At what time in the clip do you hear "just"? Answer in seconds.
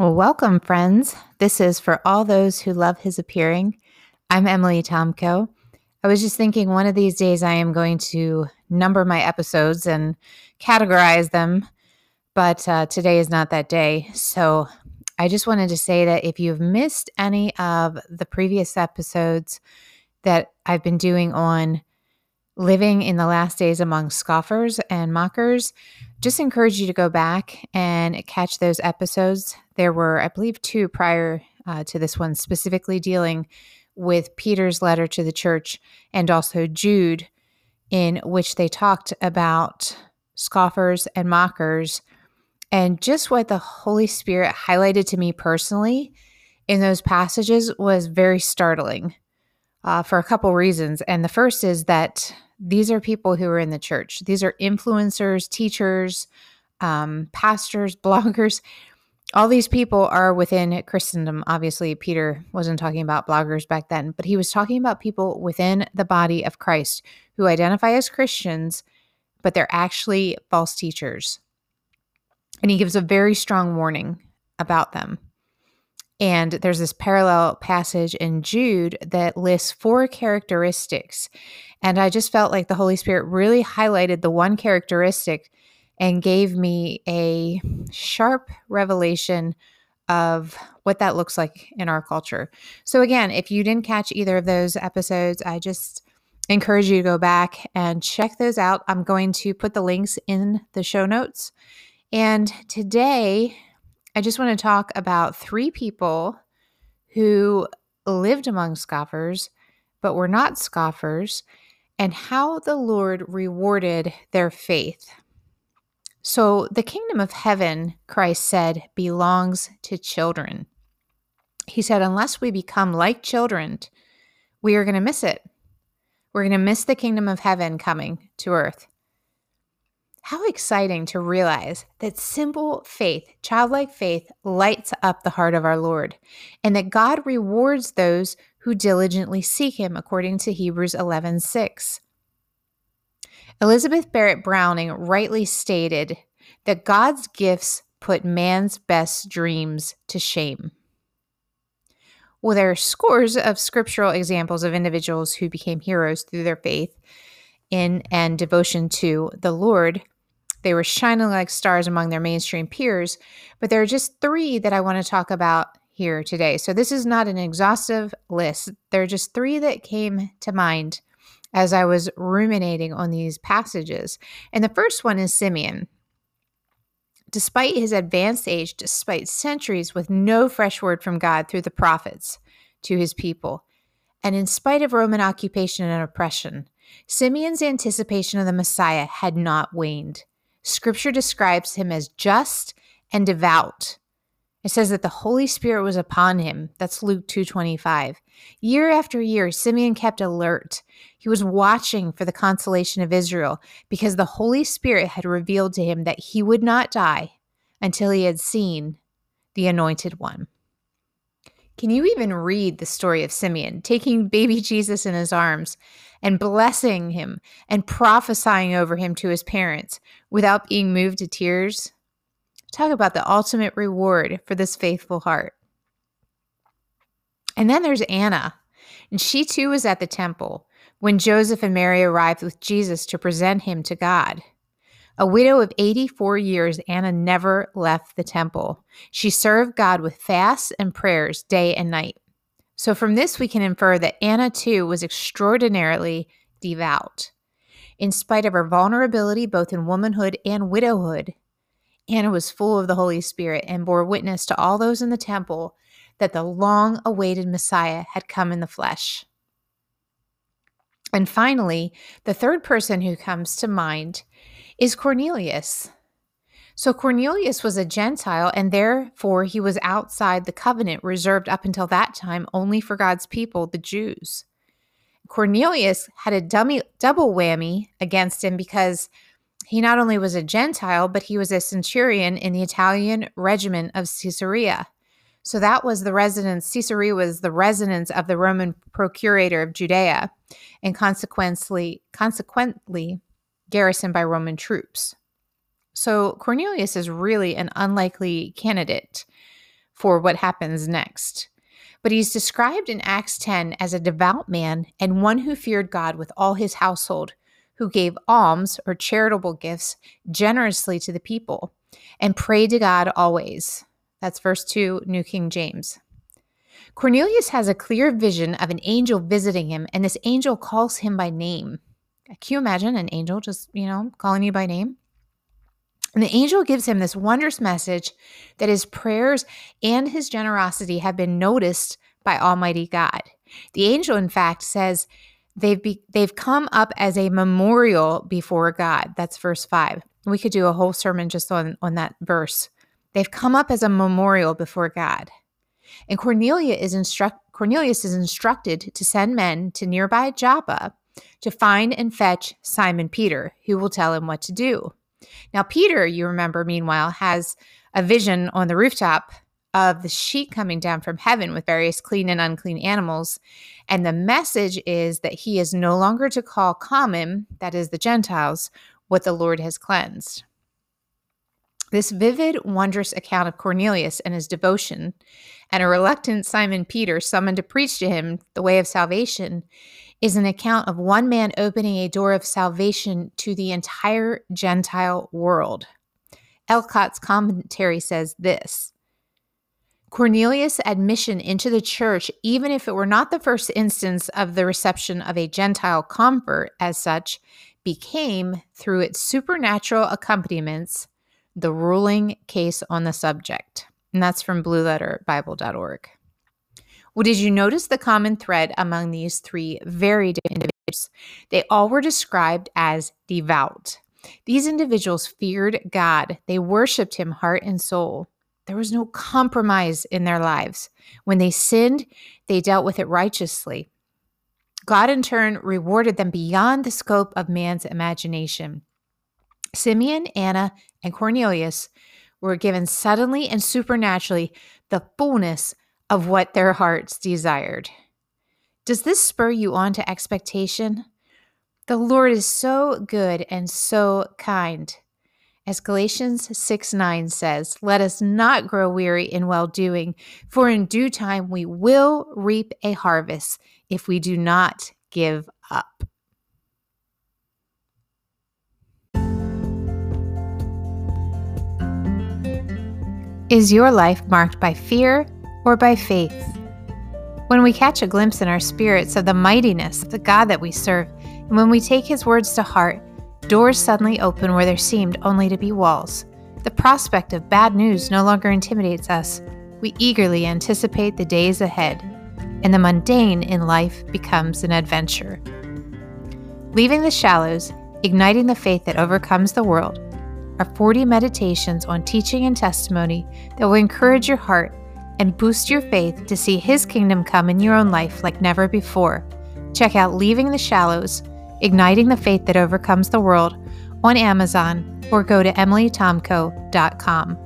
6.22-6.38, 15.28-15.46, 26.20-26.38, 43.00-43.30, 82.10-82.30, 95.58-96.02, 104.20-104.38, 163.86-164.20, 169.06-169.34, 192.08-192.74, 323.40-323.68, 341.28-341.50